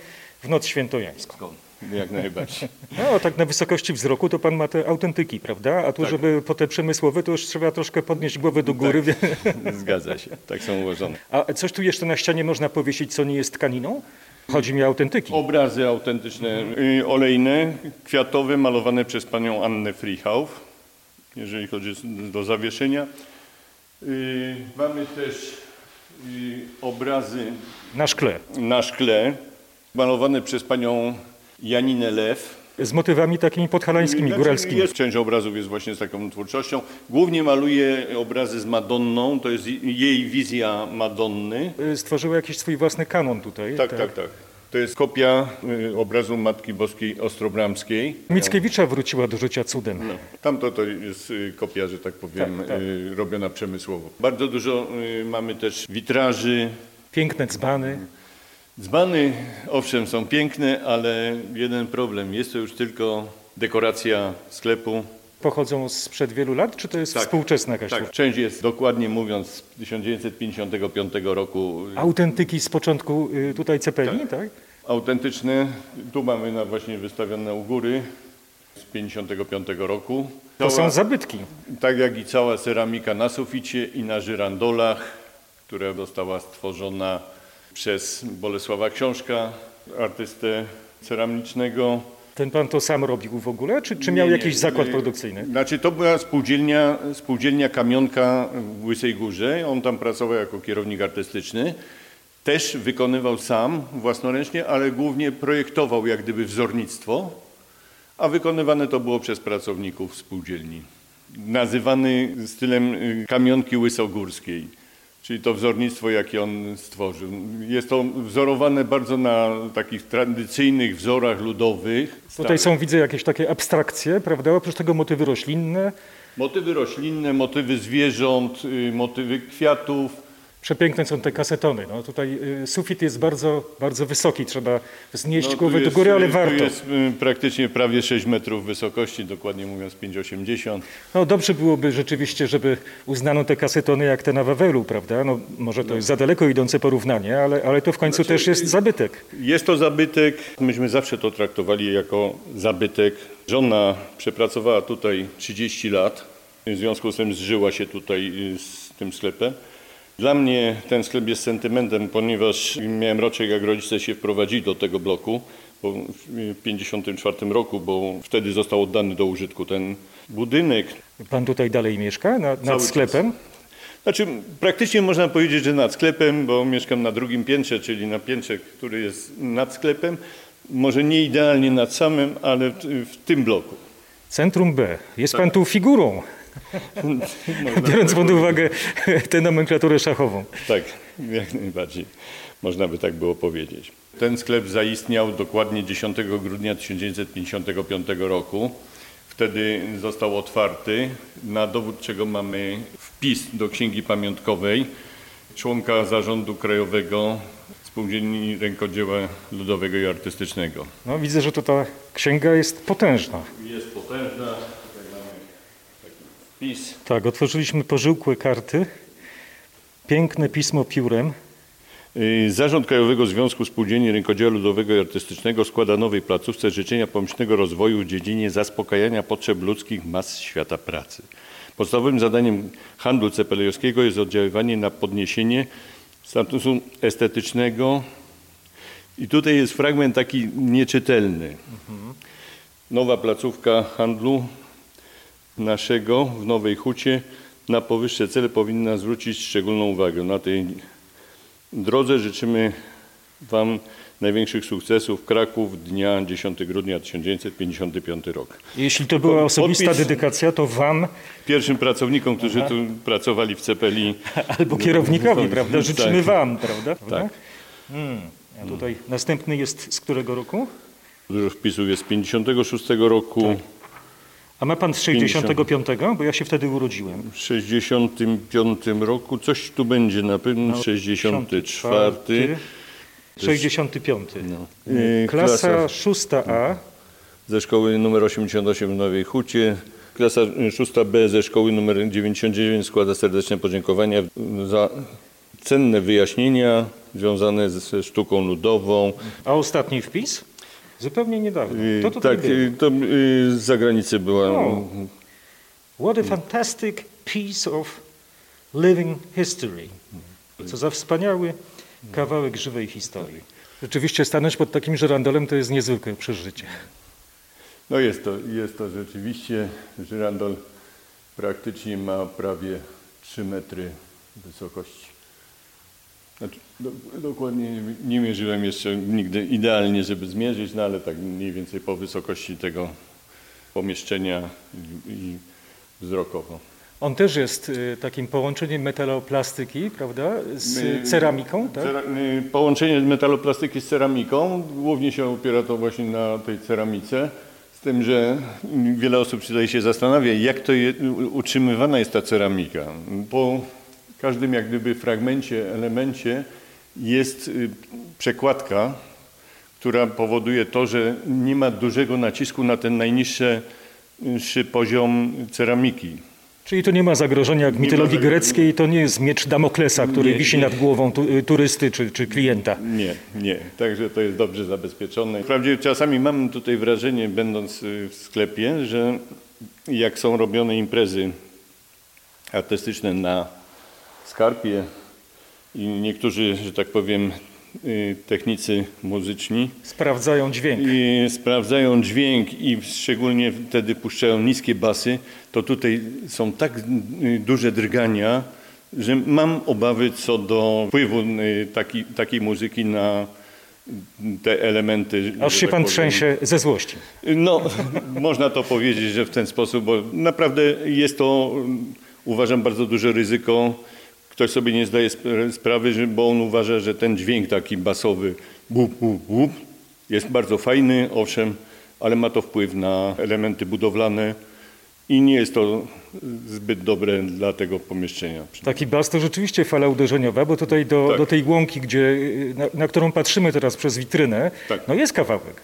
w 0.43 0.49
noc 0.49 0.65
świętojańską. 0.65 1.53
Jak 1.93 2.11
najbardziej. 2.11 2.69
No, 2.97 3.19
tak 3.19 3.37
na 3.37 3.45
wysokości 3.45 3.93
wzroku 3.93 4.29
to 4.29 4.39
pan 4.39 4.55
ma 4.55 4.67
te 4.67 4.87
autentyki, 4.87 5.39
prawda? 5.39 5.83
A 5.85 5.93
tu, 5.93 6.01
Tak. 6.01 6.11
żeby 6.11 6.41
po 6.41 6.55
te 6.55 6.67
przemysłowe, 6.67 7.23
to 7.23 7.31
już 7.31 7.45
trzeba 7.45 7.71
troszkę 7.71 8.01
podnieść 8.03 8.37
głowę 8.37 8.63
do 8.63 8.73
góry. 8.73 9.01
wie- 9.01 9.15
Zgadza 9.79 10.17
się, 10.17 10.37
tak 10.47 10.63
są 10.63 10.81
ułożone. 10.81 11.17
A 11.31 11.53
coś 11.53 11.71
tu 11.71 11.81
jeszcze 11.83 12.05
na 12.05 12.17
ścianie 12.17 12.43
można 12.43 12.69
powiesić, 12.69 13.13
co 13.13 13.23
nie 13.23 13.35
jest 13.35 13.53
tkaniną? 13.53 14.01
Chodzi 14.51 14.73
mi 14.73 14.83
o 14.83 14.85
autentyki. 14.85 15.33
Obrazy 15.33 15.87
autentyczne, 15.87 16.63
olejne, 17.07 17.73
kwiatowe, 18.03 18.57
malowane 18.57 19.05
przez 19.05 19.25
panią 19.25 19.63
Annę 19.63 19.93
Frihauf, 19.93 20.59
jeżeli 21.35 21.67
chodzi 21.67 21.93
do 22.31 22.43
zawieszenia. 22.43 23.07
Y, 24.03 24.55
Mamy 24.77 25.05
też 25.05 25.57
y, 26.27 26.59
obrazy 26.81 27.51
Na 27.95 28.07
szkle. 28.07 28.39
na 28.57 28.81
szkle, 28.81 29.33
malowane 29.95 30.41
przez 30.41 30.63
panią 30.63 31.13
Janinę 31.63 32.11
Lew. 32.11 32.61
Z 32.79 32.93
motywami 32.93 33.37
takimi 33.37 33.67
podhalańskimi, 33.67 34.27
Znaczy, 34.27 34.37
góralskimi. 34.43 34.77
Jest, 34.77 34.93
część 34.93 35.15
obrazów 35.15 35.55
jest 35.55 35.67
właśnie 35.67 35.95
z 35.95 35.99
taką 35.99 36.29
twórczością. 36.31 36.81
Głównie 37.09 37.43
maluje 37.43 38.07
obrazy 38.17 38.59
z 38.59 38.65
Madonną, 38.65 39.39
to 39.39 39.49
jest 39.49 39.67
jej 39.83 40.25
wizja 40.25 40.87
Madonny. 40.93 41.73
Y, 41.93 41.97
Stworzyła 41.97 42.35
jakiś 42.35 42.57
swój 42.57 42.77
własny 42.77 43.05
kanon 43.05 43.41
tutaj. 43.41 43.75
Tak, 43.77 43.89
tak, 43.97 44.13
tak. 44.13 44.27
To 44.71 44.77
jest 44.77 44.95
kopia 44.95 45.49
y, 45.91 45.97
obrazu 45.97 46.37
Matki 46.37 46.73
Boskiej 46.73 47.19
Ostrobramskiej. 47.21 48.15
Mickiewicza 48.29 48.85
wróciła 48.85 49.27
do 49.27 49.37
życia 49.37 49.63
cudem. 49.63 50.07
No, 50.07 50.13
tamto 50.41 50.71
to 50.71 50.83
jest 50.83 51.31
y, 51.31 51.53
kopia, 51.55 51.87
że 51.87 51.97
tak 51.99 52.13
powiem, 52.13 52.57
Tak, 52.57 52.67
tak. 52.67 52.77
robiona 53.15 53.49
przemysłowo. 53.49 54.09
Bardzo 54.19 54.47
dużo 54.47 54.87
mamy 55.25 55.55
też 55.55 55.85
witraży. 55.89 56.69
Piękne 57.11 57.47
dzbany. 57.47 57.99
Dzbany, 58.81 59.33
owszem, 59.69 60.07
są 60.07 60.25
piękne, 60.27 60.81
ale 60.85 61.35
jeden 61.53 61.87
problem. 61.87 62.33
Jest 62.33 62.51
to 62.53 62.57
już 62.57 62.73
tylko 62.73 63.27
dekoracja 63.57 64.33
sklepu. 64.49 65.03
Pochodzą 65.41 65.89
sprzed 65.89 66.33
wielu 66.33 66.53
lat, 66.53 66.75
czy 66.75 66.87
to 66.87 66.99
jest 66.99 67.13
Tak. 67.13 67.23
współczesna 67.23 67.73
jakaś 67.73 67.89
Tak, 67.89 68.11
część 68.11 68.37
jest 68.37 68.61
dokładnie 68.61 69.09
mówiąc 69.09 69.47
z 69.47 69.61
1955 69.79 71.13
roku 71.23 71.85
Autentyki 71.95 72.59
z 72.59 72.69
początku 72.69 73.29
y, 73.33 73.53
tutaj 73.53 73.79
Cepelini, 73.79 74.27
tak? 74.27 74.49
autentyczne. 74.87 75.67
Tu 76.13 76.23
mamy 76.23 76.51
na 76.51 76.65
właśnie 76.65 76.97
wystawione 76.97 77.53
u 77.53 77.63
góry 77.63 78.01
z 78.75 78.83
55 78.83 79.67
roku. 79.77 80.29
To 80.57 80.69
Cała- 80.69 80.89
są 80.89 80.89
zabytki. 80.95 81.37
Tak 81.79 81.97
jak 81.97 82.17
i 82.17 82.25
cała 82.25 82.57
ceramika 82.57 83.13
na 83.13 83.29
suficie 83.29 83.85
i 83.85 84.03
na 84.03 84.19
żyrandolach, 84.19 85.17
która 85.67 85.93
została 85.93 86.39
stworzona 86.39 87.19
przez 87.73 88.25
Bolesława 88.25 88.89
Książka, 88.89 89.51
artystę 89.99 90.65
ceramicznego. 91.01 92.01
Ten 92.35 92.51
pan 92.51 92.67
to 92.67 92.81
sam 92.81 93.03
robił 93.03 93.39
w 93.39 93.47
ogóle, 93.47 93.81
czy, 93.81 93.95
czy 93.95 94.11
miał 94.11 94.27
Nie, 94.27 94.31
nie, 94.33 94.37
jakiś 94.37 94.57
zakład 94.57 94.87
nie. 94.87 94.93
produkcyjny? 94.93 95.45
Znaczy 95.45 95.79
to 95.79 95.91
była 95.91 96.17
spółdzielnia, 96.17 96.97
spółdzielnia 97.13 97.69
Kamionka 97.69 98.49
w 98.81 98.85
Łysej 98.85 99.15
Górze. 99.15 99.67
On 99.67 99.81
tam 99.81 99.97
pracował 99.97 100.35
jako 100.35 100.59
kierownik 100.61 101.01
artystyczny. 101.01 101.73
Też 102.43 102.77
wykonywał 102.77 103.37
sam 103.37 103.81
własnoręcznie, 103.93 104.67
ale 104.67 104.91
głównie 104.91 105.31
projektował 105.31 106.07
jak 106.07 106.23
gdyby 106.23 106.45
wzornictwo, 106.45 107.31
a 108.17 108.27
wykonywane 108.27 108.87
to 108.87 108.99
było 108.99 109.19
przez 109.19 109.39
pracowników 109.39 110.15
spółdzielni. 110.15 110.81
Nazywany 111.37 112.35
stylem 112.47 112.93
y, 112.95 113.25
kamionki 113.29 113.77
łysogórskiej, 113.77 114.67
czyli 115.21 115.39
to 115.39 115.53
wzornictwo, 115.53 116.09
jakie 116.09 116.43
on 116.43 116.77
stworzył. 116.77 117.31
Jest 117.67 117.89
to 117.89 118.03
wzorowane 118.03 118.83
bardzo 118.85 119.17
na 119.17 119.49
takich 119.73 120.03
tradycyjnych 120.03 120.97
wzorach 120.97 121.41
ludowych. 121.41 122.21
Tutaj 122.37 122.57
są, 122.57 122.77
widzę, 122.77 122.97
jakieś 122.97 123.23
takie 123.23 123.49
abstrakcje, 123.49 124.19
prawda? 124.19 124.51
Oprócz 124.51 124.75
tego 124.75 124.93
motywy 124.93 125.25
roślinne. 125.25 125.91
Motywy 126.37 126.73
roślinne, 126.73 127.33
motywy 127.33 127.77
zwierząt, 127.77 128.65
y, 128.65 128.91
motywy 128.93 129.39
kwiatów. 129.39 130.20
Przepiękne 130.61 131.05
są 131.05 131.21
te 131.21 131.31
kasetony. 131.31 131.85
No, 131.89 132.03
tutaj 132.03 132.39
y, 132.63 132.67
sufit 132.67 133.01
jest 133.01 133.19
bardzo, 133.19 133.63
bardzo 133.79 134.05
wysoki, 134.05 134.45
trzeba 134.45 134.79
znieść 135.13 135.49
No, 135.51 135.57
głowę 135.57 135.79
do 135.79 135.85
jest, 135.85 135.95
góry, 135.95 136.11
ale 136.11 136.25
y, 136.25 136.29
warto. 136.29 136.57
Tu 136.57 136.63
jest 136.63 136.83
y, 137.09 137.13
praktycznie 137.19 137.69
prawie 137.69 138.01
6 138.01 138.25
metrów 138.25 138.65
wysokości, 138.65 139.25
dokładnie 139.25 139.65
mówiąc 139.65 139.95
5,80. 140.03 140.81
No, 141.15 141.25
dobrze 141.25 141.53
byłoby 141.53 141.91
rzeczywiście, 141.91 142.47
żeby 142.47 142.77
uznano 143.05 143.43
te 143.43 143.55
kasetony 143.55 144.05
jak 144.05 144.23
te 144.23 144.33
na 144.33 144.43
Wawelu, 144.43 144.83
prawda? 144.83 145.23
No, 145.23 145.39
może 145.57 145.83
to 145.83 145.95
jest 145.95 146.07
za 146.07 146.15
daleko 146.15 146.47
idące 146.47 146.79
porównanie, 146.79 147.39
ale, 147.39 147.63
ale 147.63 147.81
to 147.81 147.91
w 147.91 147.97
końcu 147.97 148.15
Znaczy, 148.15 148.27
też 148.27 148.47
jest 148.47 148.67
zabytek. 148.67 149.25
Jest 149.39 149.65
to 149.65 149.77
zabytek, 149.77 150.37
myśmy 150.59 150.89
zawsze 150.89 151.17
to 151.17 151.31
traktowali 151.31 151.93
jako 151.93 152.35
zabytek. 152.55 153.15
Żona 153.47 153.95
przepracowała 154.17 154.81
tutaj 154.81 155.25
30 155.37 155.89
lat, 155.89 156.25
w 156.67 156.77
związku 156.77 157.11
z 157.11 157.15
tym 157.15 157.33
zżyła 157.33 157.71
się 157.71 157.85
tutaj 157.85 158.31
z 158.57 158.97
tym 158.97 159.13
sklepem. 159.13 159.53
Dla 160.21 160.33
mnie 160.33 160.75
ten 160.89 161.03
sklep 161.03 161.27
jest 161.27 161.43
sentymentem, 161.43 162.09
ponieważ 162.09 162.79
miałem 162.99 163.19
roczek, 163.19 163.49
jak 163.49 163.63
rodzice 163.63 163.99
się 163.99 164.15
wprowadzili 164.15 164.61
do 164.61 164.75
tego 164.75 164.99
bloku 164.99 165.41
bo 165.83 165.91
w 165.93 166.61
1954 166.63 167.53
roku, 167.53 167.79
bo 167.79 168.13
wtedy 168.23 168.51
został 168.51 168.81
oddany 168.81 169.15
do 169.15 169.25
użytku 169.25 169.65
ten 169.65 169.95
budynek. 170.29 170.87
Pan 171.29 171.45
tutaj 171.45 171.69
dalej 171.69 171.99
mieszka, 171.99 172.39
na, 172.39 172.55
Cały 172.55 172.65
nad 172.65 172.79
czas. 172.79 172.87
sklepem? 172.87 173.33
Znaczy, 174.03 174.27
praktycznie 174.59 175.01
można 175.01 175.27
powiedzieć, 175.27 175.63
że 175.63 175.73
nad 175.73 175.93
sklepem, 175.93 176.45
bo 176.45 176.65
mieszkam 176.65 177.01
na 177.01 177.11
drugim 177.11 177.43
piętrze, 177.43 177.79
czyli 177.79 178.07
na 178.07 178.19
piętrze, 178.19 178.57
który 178.57 179.01
jest 179.01 179.31
nad 179.37 179.73
sklepem. 179.73 180.17
Może 180.69 181.03
nie 181.03 181.23
idealnie 181.23 181.71
nad 181.71 181.93
samym, 181.93 182.35
ale 182.41 182.69
w, 182.69 182.83
w 182.83 183.17
tym 183.17 183.43
bloku. 183.43 183.75
Centrum 184.29 184.73
B. 184.73 184.97
Jest 185.17 185.35
pan 185.35 185.51
tu 185.51 185.65
figurą, 185.65 186.21
biorąc 187.89 188.13
pod 188.13 188.31
uwagę 188.31 188.69
tę 189.29 189.41
nomenklaturę 189.41 189.99
szachową. 189.99 190.45
Tak, 190.67 190.83
jak 191.39 191.53
najbardziej. 191.53 192.05
Można 192.61 192.87
by 192.87 192.97
tak 192.97 193.13
było 193.13 193.35
powiedzieć. 193.35 193.91
Ten 194.19 194.37
sklep 194.37 194.67
zaistniał 194.67 195.31
dokładnie 195.31 195.83
10 195.83 196.17
grudnia 196.43 196.75
1955 196.75 198.07
roku. 198.19 198.71
Wtedy 199.27 199.81
został 200.01 200.37
otwarty, 200.37 201.09
na 201.43 201.67
dowód 201.67 201.99
czego 202.01 202.25
mamy 202.25 202.77
wpis 202.97 203.43
do 203.53 203.69
Księgi 203.69 204.03
Pamiątkowej 204.03 204.85
członka 205.55 206.05
Zarządu 206.05 206.55
Krajowego 206.55 207.39
Spółdzielni 207.83 208.57
Rękodzieła 208.57 209.17
Ludowego 209.51 209.97
i 209.97 210.05
Artystycznego. 210.05 210.85
No, 211.05 211.19
widzę, 211.19 211.41
że 211.41 211.51
to 211.51 211.61
ta 211.61 211.85
księga 212.13 212.53
jest 212.53 212.85
potężna. 212.85 213.41
Jest 213.63 213.93
potężna, 213.93 214.45
tak 214.45 214.50
wpis. 216.61 216.93
Tak, 217.05 217.25
otworzyliśmy 217.25 217.83
pożyłkłe 217.83 218.35
karty. 218.35 218.85
Piękne 220.07 220.49
pismo 220.49 220.85
piórem. 220.85 221.33
Y, 222.17 222.51
Zarząd 222.51 222.87
Krajowego 222.87 223.25
Związku 223.25 223.65
Spółdzielni 223.65 224.11
Rękodzieła 224.11 224.51
Ludowego 224.51 224.95
i 224.95 224.99
Artystycznego 224.99 225.65
składa 225.65 225.97
nowej 225.97 226.21
placówce 226.21 226.71
życzenia 226.71 227.07
pomyślnego 227.07 227.55
rozwoju 227.55 227.99
w 227.99 228.05
dziedzinie 228.05 228.49
zaspokajania 228.49 229.23
potrzeb 229.23 229.61
ludzkich 229.61 230.05
mas 230.05 230.39
świata 230.39 230.77
pracy. 230.77 231.23
Podstawowym 231.77 232.19
zadaniem 232.19 232.69
handlu 232.97 233.29
cepelejowskiego 233.29 234.03
jest 234.03 234.17
oddziaływanie 234.17 234.77
na 234.77 234.89
podniesienie 234.89 235.67
statusu 236.23 236.81
estetycznego 237.01 238.03
i 239.17 239.27
tutaj 239.27 239.55
jest 239.55 239.73
fragment 239.73 240.15
taki 240.15 240.47
nieczytelny. 240.55 241.57
Nowa 242.91 243.17
placówka 243.17 243.83
handlu 243.83 244.45
naszego 245.57 246.25
w 246.25 246.45
Nowej 246.45 246.75
Hucie 246.75 247.21
na 247.69 247.81
powyższe 247.81 248.27
cele 248.27 248.49
powinna 248.49 248.97
zwrócić 248.97 249.39
szczególną 249.39 249.85
uwagę. 249.85 250.23
Na 250.23 250.39
tej 250.39 250.65
drodze 251.73 252.19
życzymy 252.19 252.73
Wam 253.41 253.79
największych 254.21 254.65
sukcesów. 254.65 255.25
Kraków, 255.25 255.83
dnia 255.83 256.21
10 256.25 256.65
grudnia 256.65 256.99
1955 256.99 258.27
rok. 258.27 258.57
Jeśli 258.77 259.05
to 259.07 259.19
była 259.19 259.43
osobista 259.43 259.85
Podpis- 259.91 259.97
dedykacja, 259.97 260.51
to 260.51 260.67
wam 260.67 261.07
Pierwszym 261.45 261.77
pracownikom, 261.77 262.37
którzy 262.37 262.61
tu 262.61 262.75
pracowali 263.05 263.55
w 263.55 263.61
Cepeli, 263.61 264.15
albo 264.59 264.77
kierownikowi, 264.77 265.41
Tak, 265.41 265.51
prawda? 265.57 265.81
Życzymy 265.81 266.15
tak. 266.17 266.25
wam, 266.25 266.57
prawda? 266.57 266.95
Tak. 266.95 267.33
Mm. 267.91 268.21
A 268.63 268.65
tutaj 268.65 268.95
następny 269.09 269.57
jest 269.57 269.93
z 269.93 270.01
którego 270.01 270.35
roku? 270.35 270.67
dużo 271.29 271.49
wpisów 271.49 271.87
jest 271.89 272.05
z 272.05 272.07
56 272.07 272.85
roku, 272.99 273.55
A 274.61 274.65
ma 274.65 274.75
pan 274.75 274.93
z 274.93 275.01
65, 275.01 275.87
bo 276.17 276.23
ja 276.23 276.33
się 276.33 276.45
wtedy 276.45 276.67
urodziłem. 276.67 277.21
w 277.31 277.37
65 277.37 278.79
roku, 278.99 279.37
coś 279.37 279.71
tu 279.71 279.85
będzie 279.85 280.21
na 280.23 280.39
pewno, 280.39 280.83
64. 280.83 282.57
65. 283.37 284.29
No. 284.49 284.67
Y, 284.87 285.23
Y, 285.23 285.27
Klasa 285.29 285.67
klasa- 285.67 285.87
6A. 285.87 286.75
ze 287.47 287.61
szkoły 287.61 287.97
numer 287.97 288.23
88 288.23 288.91
w 288.91 288.95
Nowej 288.95 289.23
Hucie. 289.23 289.75
Klasa 290.13 290.41
6B 290.71 291.29
ze 291.29 291.43
szkoły 291.43 291.71
numer 291.71 292.09
99 292.09 292.85
składa 292.85 293.15
serdeczne 293.15 293.57
podziękowania 293.57 294.23
za 294.67 294.89
cenne 295.63 296.01
wyjaśnienia 296.01 296.85
związane 297.15 297.69
ze 297.69 298.03
sztuką 298.03 298.45
ludową. 298.47 299.13
A 299.45 299.53
ostatni 299.53 300.01
wpis? 300.01 300.43
Zupełnie 301.01 301.39
niedawno. 301.39 301.83
To 302.01 302.11
tutaj 302.11 302.37
tak, 302.37 302.47
było. 302.47 302.77
to 302.77 302.87
y, 302.87 303.59
z 303.59 303.61
zagranicy 303.61 304.19
była. 304.19 304.49
O. 304.49 304.87
What 305.99 306.17
a 306.17 306.23
fantastic 306.23 306.97
piece 307.25 307.71
of 307.71 308.01
living 308.73 309.17
history. 309.35 309.87
Co 310.65 310.77
za 310.77 310.89
wspaniały 310.89 311.53
kawałek 312.11 312.57
żywej 312.57 312.87
historii. 312.87 313.41
Rzeczywiście 313.81 314.25
stanąć 314.25 314.57
pod 314.57 314.71
takim 314.71 314.97
żyrandolem 314.97 315.47
to 315.47 315.55
jest 315.55 315.69
niezwykłe 315.69 316.13
przeżycie. 316.13 316.65
No 317.89 317.99
jest 317.99 318.23
to, 318.23 318.37
jest 318.53 318.77
to 318.77 318.89
rzeczywiście, 318.89 319.69
żyrandol 319.99 320.55
praktycznie 321.35 321.97
ma 321.97 322.25
prawie 322.25 322.79
3 323.21 323.43
metry 323.43 323.89
wysokości. 324.35 325.10
Znaczy, 326.41 326.59
do, 326.79 326.91
dokładnie 327.17 327.81
nie, 328.05 328.19
mierzyłem 328.19 328.65
jeszcze 328.65 328.95
nigdy 328.95 329.45
idealnie, 329.45 330.03
żeby 330.03 330.27
zmierzyć, 330.27 330.73
no 330.73 330.83
ale 330.83 330.99
tak 330.99 331.17
mniej 331.17 331.51
więcej 331.51 331.79
po 331.79 331.95
wysokości 331.95 332.57
tego 332.57 332.89
pomieszczenia 333.73 334.49
i, 335.07 335.11
i 335.11 335.37
wzrokowo. 336.01 336.59
On 337.01 337.15
też 337.15 337.35
jest 337.35 337.69
y, 337.69 337.97
takim 338.01 338.27
połączeniem 338.27 338.81
metaloplastyki, 338.81 339.91
prawda, 339.91 340.31
z 340.55 341.09
ceramiką, 341.09 341.69
tak? 341.69 341.83
Połączenie 342.51 342.99
metaloplastyki 342.99 343.81
z 343.81 343.87
ceramiką, 343.87 344.63
głównie 344.75 345.11
się 345.11 345.25
opiera 345.25 345.63
to 345.63 345.77
właśnie 345.77 346.05
na 346.05 346.37
tej 346.37 346.59
ceramice, 346.59 347.29
z 347.73 347.79
tym, 347.79 348.03
że 348.03 348.37
wiele 348.95 349.19
osób 349.19 349.45
tutaj 349.45 349.67
się 349.67 349.81
zastanawia, 349.81 350.33
jak 350.33 350.59
to 350.59 350.73
je, 350.73 350.93
utrzymywana 351.31 351.99
jest 351.99 352.11
ta 352.11 352.21
ceramika. 352.21 352.85
Po 353.29 353.61
każdym 354.21 354.53
jak 354.53 354.67
gdyby 354.67 354.95
fragmencie, 354.95 355.73
elemencie 355.73 356.43
jest 356.97 357.47
y, 357.47 357.69
przekładka, 358.19 358.93
która 359.79 360.07
powoduje 360.07 360.65
to, 360.65 360.87
że 360.87 361.15
nie 361.27 361.55
ma 361.55 361.71
dużego 361.71 362.17
nacisku 362.17 362.63
na 362.63 362.77
ten 362.77 362.97
najniższy 362.97 363.61
niższy 364.21 364.65
poziom 364.65 365.33
ceramiki. 365.51 366.17
Czyli 366.65 366.83
tu 366.83 366.91
nie 366.91 367.03
ma 367.03 367.15
zagrożenia 367.15 367.65
jak 367.65 367.75
w 367.75 367.79
mitologii 367.79 368.15
zagrożenia. 368.15 368.39
greckiej, 368.39 368.73
to 368.73 368.87
nie 368.87 368.99
jest 368.99 369.19
miecz 369.19 369.47
Damoklesa, 369.47 370.07
który 370.07 370.31
Nie, 370.31 370.37
wisi 370.37 370.57
nie. 370.57 370.63
nad 370.63 370.75
głową 370.75 371.11
tu, 371.11 371.23
y, 371.37 371.43
turysty 371.43 371.91
czy, 371.91 372.11
czy 372.11 372.27
klienta. 372.27 372.77
Nie, 372.83 373.15
nie. 373.35 373.57
Także 373.77 374.09
to 374.09 374.21
jest 374.21 374.37
dobrze 374.37 374.65
zabezpieczone. 374.65 375.43
Wprawdzie 375.43 375.77
czasami 375.77 376.19
mam 376.19 376.49
tutaj 376.49 376.77
wrażenie, 376.77 377.29
będąc 377.29 377.83
y, 377.83 378.09
w 378.09 378.15
sklepie, 378.15 378.85
że 378.85 379.19
jak 379.87 380.19
są 380.19 380.37
robione 380.37 380.77
imprezy 380.77 381.31
artystyczne 382.51 383.13
na 383.13 383.47
skarpie 384.35 384.83
i 385.75 385.85
niektórzy, 385.87 386.55
że 386.55 386.73
tak 386.73 386.87
powiem, 386.87 387.31
y, 387.85 388.15
technicy 388.27 388.85
muzyczni 389.03 389.69
Sprawdzają 389.83 390.51
dźwięk. 390.51 390.81
i 390.87 391.29
sprawdzają 391.29 392.01
dźwięk 392.03 392.53
i 392.61 392.77
szczególnie 392.81 393.51
wtedy 393.69 393.95
puszczają 393.95 394.39
niskie 394.39 394.75
basy, 394.75 395.19
to 395.51 395.63
tutaj 395.63 396.01
są 396.27 396.51
tak 396.51 396.71
y, 396.77 397.39
duże 397.39 397.71
drgania, 397.71 398.43
że 398.97 399.15
mam 399.15 399.61
obawy 399.65 400.11
co 400.11 400.37
do 400.37 400.85
wpływu 400.87 401.19
y, 401.19 401.67
taki, 401.73 402.03
takiej 402.03 402.41
muzyki 402.41 402.85
na 402.85 403.27
te 404.43 404.61
elementy. 404.61 405.33
Aż 405.41 405.53
się 405.55 405.61
tak 405.61 405.71
pan 405.71 405.83
powiem. 405.83 405.93
trzęsie 405.93 406.37
ze 406.41 406.59
złości. 406.59 406.95
No, 407.35 407.61
można 408.27 408.49
to 408.49 408.63
powiedzieć, 408.63 409.13
że 409.13 409.25
w 409.25 409.29
ten 409.29 409.47
sposób, 409.47 409.83
bo 409.83 410.03
naprawdę 410.13 410.61
jest 410.85 411.17
to, 411.17 411.55
uważam, 412.25 412.61
bardzo 412.61 412.85
duże 412.85 413.11
ryzyko. 413.11 413.73
Ktoś 414.31 414.51
sobie 414.51 414.73
nie 414.73 414.85
zdaje 414.85 415.05
sp- 415.15 415.51
sprawy, 415.51 416.07
bo 416.07 416.29
on 416.29 416.41
uważa, 416.41 416.79
że 416.79 416.95
ten 416.95 417.17
dźwięk 417.17 417.47
taki 417.49 417.77
basowy, 417.77 418.33
łup, 418.75 419.01
łup, 419.01 419.29
łup, 419.29 419.51
jest 420.09 420.27
bardzo 420.27 420.57
fajny, 420.57 421.09
owszem, 421.13 421.55
ale 421.99 422.15
ma 422.15 422.29
to 422.29 422.41
wpływ 422.41 422.73
na 422.73 423.15
elementy 423.17 423.65
budowlane 423.65 424.35
i 425.09 425.21
nie 425.21 425.33
jest 425.35 425.53
to 425.53 425.87
zbyt 426.47 426.83
dobre 426.83 427.23
dla 427.23 427.53
tego 427.53 427.79
pomieszczenia. 427.79 428.43
Taki 428.63 428.87
bas 428.87 429.09
to 429.09 429.19
rzeczywiście 429.19 429.65
fala 429.65 429.87
uderzeniowa, 429.87 430.45
bo 430.45 430.57
tutaj 430.57 430.85
do, 430.85 431.07
Tak. 431.09 431.17
do 431.17 431.25
tej 431.25 431.43
łąki, 431.43 431.81
gdzie, 431.81 432.17
na, 432.55 432.65
na 432.73 432.87
którą 432.87 433.11
patrzymy 433.11 433.51
teraz 433.53 433.77
przez 433.77 433.97
witrynę, 433.97 434.51
Tak. 434.69 434.87
no 434.87 434.93
jest 434.93 435.13
kawałek. 435.13 435.61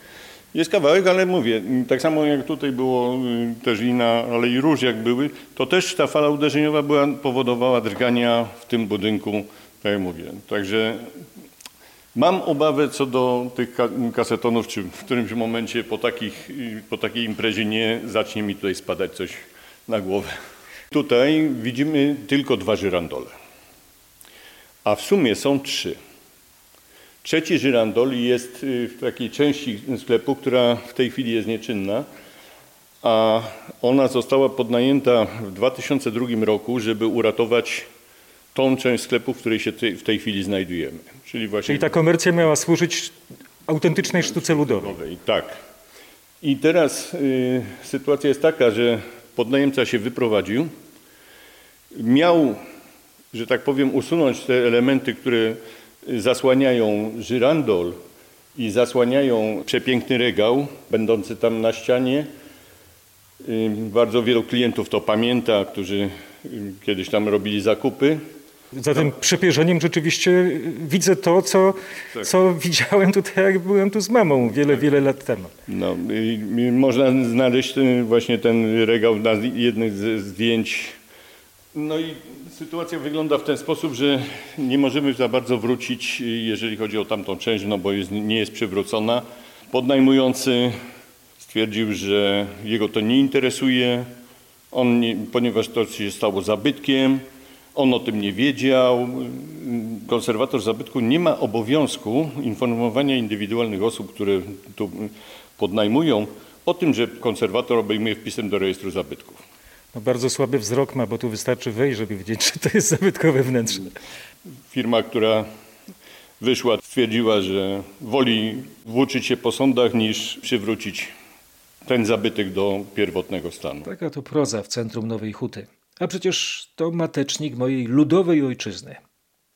Jest 0.54 0.72
kawałek, 0.72 1.08
ale 1.08 1.26
mówię, 1.26 1.62
tak 1.88 2.02
samo 2.02 2.26
jak 2.26 2.46
tutaj 2.46 2.72
było 2.72 3.16
y, 3.62 3.64
też 3.66 3.82
i 3.82 3.94
na 3.94 4.06
Alei 4.24 4.60
Róż, 4.62 4.82
jak 4.82 4.98
były, 5.04 5.30
to 5.56 5.66
też 5.66 5.96
ta 5.96 6.08
fala 6.08 6.30
uderzeniowa 6.30 6.82
była, 6.82 7.08
powodowała 7.08 7.82
drgania 7.82 8.46
w 8.60 8.66
tym 8.66 8.88
budynku, 8.88 9.32
tak 9.84 9.92
jak 9.92 10.02
mówię. 10.02 10.24
Także 10.50 10.98
mam 12.16 12.42
obawę 12.42 12.90
co 12.90 13.06
do 13.06 13.52
tych 13.56 13.76
ka- 13.76 13.90
kasetonów, 14.14 14.68
czy 14.68 14.84
w 14.84 15.04
którymś 15.04 15.32
momencie 15.32 15.84
po, 15.84 15.98
takich, 15.98 16.50
y, 16.50 16.84
po 16.90 16.98
takiej 16.98 17.24
imprezie 17.26 17.66
nie 17.66 18.00
zacznie 18.06 18.44
mi 18.44 18.56
tutaj 18.56 18.76
spadać 18.76 19.12
coś 19.16 19.34
na 19.88 20.02
głowę. 20.02 20.30
Tutaj 20.90 21.50
widzimy 21.62 22.16
tylko 22.28 22.58
dwa 22.58 22.76
żyrandole, 22.76 23.26
a 24.84 24.96
w 24.96 25.02
sumie 25.02 25.36
są 25.36 25.60
trzy. 25.60 25.96
Trzeci 27.28 27.60
żyrandol 27.60 28.14
jest 28.14 28.64
y, 28.64 28.88
w 28.88 29.00
takiej 29.00 29.30
części 29.30 29.80
sklepu, 29.98 30.36
która 30.36 30.76
w 30.76 30.94
tej 30.94 31.12
chwili 31.12 31.32
jest 31.32 31.48
nieczynna, 31.48 32.04
a 33.04 33.42
ona 33.82 34.08
została 34.08 34.50
podnajęta 34.50 35.26
w 35.26 35.52
2002 35.52 36.46
roku, 36.46 36.80
żeby 36.80 37.08
uratować 37.08 37.86
tą 38.54 38.78
część 38.78 39.04
sklepu, 39.04 39.34
w 39.34 39.38
której 39.38 39.60
się 39.60 39.72
w 39.72 40.04
tej 40.04 40.20
chwili 40.20 40.44
znajdujemy. 40.44 40.98
Czyli 41.26 41.48
właśnie 41.48 41.68
Czyli 41.68 41.80
ta 41.80 41.90
komercja 41.90 42.32
miała 42.32 42.56
służyć 42.56 43.12
autentycznej 43.68 44.24
sztuce 44.24 44.56
ludowej. 44.56 44.92
ludowej. 44.92 45.18
Tak. 45.26 45.46
I 46.44 46.56
teraz 46.56 47.14
y, 47.14 47.62
sytuacja 47.84 48.28
jest 48.28 48.42
taka, 48.42 48.72
że 48.72 49.02
podnajemca 49.36 49.86
się 49.86 50.00
wyprowadził. 50.00 50.68
Miał, 51.98 52.56
że 53.34 53.48
tak 53.48 53.64
powiem, 53.64 53.96
usunąć 53.96 54.40
te 54.40 54.54
elementy, 54.68 55.14
które 55.14 55.56
zasłaniają 56.18 57.12
żyrandol 57.20 57.94
i 58.58 58.70
zasłaniają 58.72 59.64
przepiękny 59.66 60.18
regał 60.18 60.68
będący 60.92 61.36
tam 61.36 61.62
na 61.62 61.74
ścianie. 61.74 62.26
Y, 63.50 63.70
bardzo 63.78 64.24
wielu 64.24 64.44
klientów 64.44 64.90
to 64.90 65.02
pamięta, 65.02 65.66
którzy 65.66 66.10
y, 66.46 66.50
kiedyś 66.86 67.10
tam 67.10 67.28
robili 67.28 67.62
zakupy. 67.62 68.20
Za 68.74 68.94
tym 68.94 69.12
przepierzeniem 69.20 69.82
rzeczywiście 69.82 70.52
widzę 70.88 71.16
to, 71.16 71.42
co, 71.42 71.74
Tak. 72.14 72.26
co 72.26 72.54
widziałem 72.64 73.12
tutaj, 73.12 73.44
jak 73.44 73.60
byłem 73.60 73.92
tu 73.92 74.02
z 74.02 74.10
mamą 74.10 74.50
wiele, 74.50 74.78
wiele 74.78 75.02
lat 75.02 75.26
temu. 75.26 75.44
No, 75.68 75.98
można 76.72 77.06
znaleźć 77.30 77.74
ten, 77.74 78.06
właśnie 78.06 78.38
ten 78.38 78.84
regał 78.84 79.16
na 79.16 79.32
jednych 79.54 79.94
ze 79.94 80.20
zdjęć. 80.20 80.86
No 81.76 82.00
i 82.00 82.14
sytuacja 82.58 83.00
wygląda 83.00 83.38
w 83.38 83.44
ten 83.44 83.58
sposób, 83.58 83.94
że 83.94 84.24
nie 84.58 84.78
możemy 84.78 85.14
za 85.14 85.28
bardzo 85.28 85.58
wrócić, 85.58 86.22
jeżeli 86.22 86.78
chodzi 86.78 86.98
o 86.98 87.06
tamtą 87.06 87.38
część, 87.38 87.66
no 87.66 87.78
bo 87.78 87.92
jest, 87.92 88.12
nie 88.12 88.38
jest 88.38 88.52
przywrócona. 88.52 89.22
Podnajmujący 89.72 90.72
stwierdził, 91.38 91.94
że 91.94 92.48
jego 92.64 92.90
to 92.90 93.00
nie 93.00 93.20
interesuje, 93.20 94.06
on 94.72 95.00
nie, 95.00 95.16
ponieważ 95.32 95.68
to 95.68 95.86
się 95.86 96.12
stało 96.12 96.42
zabytkiem, 96.42 97.20
on 97.76 97.94
o 97.94 98.00
tym 98.00 98.22
nie 98.22 98.34
wiedział. 98.34 99.08
Konserwator 100.08 100.62
zabytku 100.62 101.00
nie 101.00 101.20
ma 101.20 101.40
obowiązku 101.40 102.30
informowania 102.44 103.18
indywidualnych 103.18 103.84
osób, 103.84 104.14
które 104.14 104.42
tu 104.76 104.92
podnajmują, 105.58 106.28
o 106.66 106.74
tym, 106.74 106.94
że 106.94 107.08
konserwator 107.08 107.78
obejmuje 107.78 108.16
wpisem 108.16 108.50
do 108.50 108.60
rejestru 108.60 108.92
zabytków. 108.92 109.57
No 109.96 110.02
bardzo 110.02 110.30
słaby 110.30 110.60
wzrok 110.60 110.96
ma, 110.96 111.06
bo 111.06 111.18
tu 111.18 111.30
wystarczy 111.30 111.72
wejść, 111.72 111.98
żeby 111.98 112.16
wiedzieć, 112.18 112.52
czy 112.52 112.60
to 112.70 112.70
jest 112.74 112.88
zabytkowe 112.88 113.44
wnętrze. 113.44 113.82
Firma, 114.70 115.04
która 115.04 115.46
wyszła, 116.42 116.78
stwierdziła, 116.78 117.42
że 117.42 117.84
woli 118.02 118.64
włóczyć 118.86 119.26
się 119.26 119.38
po 119.38 119.52
sądach 119.52 119.94
niż 119.94 120.38
przywrócić 120.42 121.08
ten 121.88 122.06
zabytek 122.06 122.54
do 122.54 122.86
pierwotnego 122.96 123.52
stanu. 123.52 123.86
Taka 123.86 124.10
to 124.10 124.22
proza 124.22 124.64
w 124.64 124.68
centrum 124.68 125.08
Nowej 125.08 125.34
Huty. 125.34 125.68
A 126.00 126.08
przecież 126.08 126.68
to 126.76 126.92
matecznik 126.92 127.56
mojej 127.56 127.86
ludowej 127.86 128.46
ojczyzny. 128.46 128.96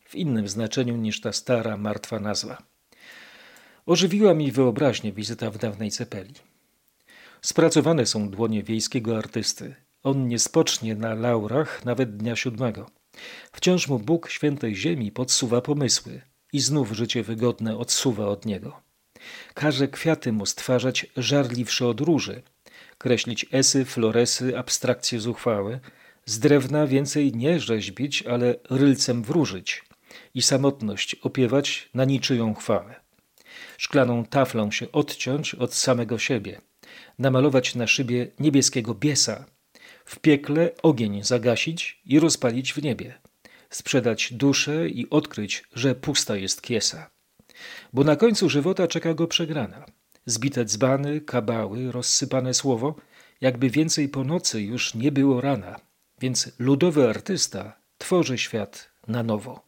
W 0.05 0.15
innym 0.15 0.47
znaczeniu 0.47 0.95
niż 0.95 1.21
ta 1.21 1.31
stara, 1.31 1.77
martwa 1.77 2.19
nazwa. 2.19 2.57
Ożywiła 3.85 4.33
mi 4.33 4.51
wyobraźnię 4.51 5.11
wizyta 5.13 5.51
w 5.51 5.57
dawnej 5.57 5.91
cepeli. 5.91 6.33
Spracowane 7.41 8.05
są 8.05 8.29
dłonie 8.29 8.63
wiejskiego 8.63 9.17
artysty. 9.17 9.75
On 10.03 10.27
nie 10.27 10.39
spocznie 10.39 10.95
na 10.95 11.13
laurach 11.13 11.85
nawet 11.85 12.17
dnia 12.17 12.35
siódmego. 12.35 12.89
Wciąż 13.51 13.87
mu 13.87 13.99
Bóg 13.99 14.29
świętej 14.29 14.75
ziemi 14.75 15.11
podsuwa 15.11 15.61
pomysły 15.61 16.21
i 16.53 16.59
znów 16.59 16.91
życie 16.91 17.23
wygodne 17.23 17.77
odsuwa 17.77 18.27
od 18.27 18.45
niego. 18.45 18.81
Każe 19.53 19.87
kwiaty 19.87 20.31
mu 20.31 20.45
stwarzać 20.45 21.05
żarliwsze 21.17 21.87
od 21.87 22.01
róży, 22.01 22.41
kreślić 22.97 23.45
esy, 23.51 23.85
floresy, 23.85 24.57
abstrakcje 24.57 25.19
zuchwałe, 25.19 25.79
z 26.25 26.39
drewna 26.39 26.87
więcej 26.87 27.35
nie 27.35 27.59
rzeźbić, 27.59 28.23
ale 28.23 28.55
rylcem 28.69 29.23
wróżyć 29.23 29.83
i 30.33 30.41
samotność 30.41 31.15
opiewać 31.15 31.89
na 31.93 32.05
niczyją 32.05 32.53
chwałę. 32.53 32.95
Szklaną 33.77 34.25
taflą 34.25 34.71
się 34.71 34.91
odciąć 34.91 35.55
od 35.55 35.73
samego 35.73 36.19
siebie, 36.19 36.61
namalować 37.19 37.75
na 37.75 37.87
szybie 37.87 38.27
niebieskiego 38.39 38.95
biesa, 38.95 39.45
w 40.11 40.19
piekle 40.19 40.71
ogień 40.83 41.23
zagasić 41.23 42.01
i 42.05 42.19
rozpalić 42.19 42.73
w 42.73 42.83
niebie, 42.83 43.13
sprzedać 43.69 44.33
duszę 44.33 44.89
i 44.89 45.09
odkryć, 45.09 45.63
że 45.75 45.95
pusta 45.95 46.35
jest 46.35 46.61
kiesa. 46.61 47.09
Bo 47.93 48.03
na 48.03 48.15
końcu 48.15 48.49
żywota 48.49 48.87
czeka 48.87 49.13
go 49.13 49.27
przegrana. 49.27 49.85
Zbite 50.25 50.65
dzbany, 50.65 51.21
kabały, 51.21 51.91
rozsypane 51.91 52.53
słowo, 52.53 52.95
jakby 53.41 53.69
więcej 53.69 54.09
po 54.09 54.23
nocy 54.23 54.61
już 54.61 54.95
nie 54.95 55.11
było 55.11 55.41
rana. 55.41 55.79
Więc 56.21 56.51
ludowy 56.59 57.09
artysta 57.09 57.77
tworzy 57.97 58.37
świat 58.37 58.91
na 59.07 59.23
nowo. 59.23 59.61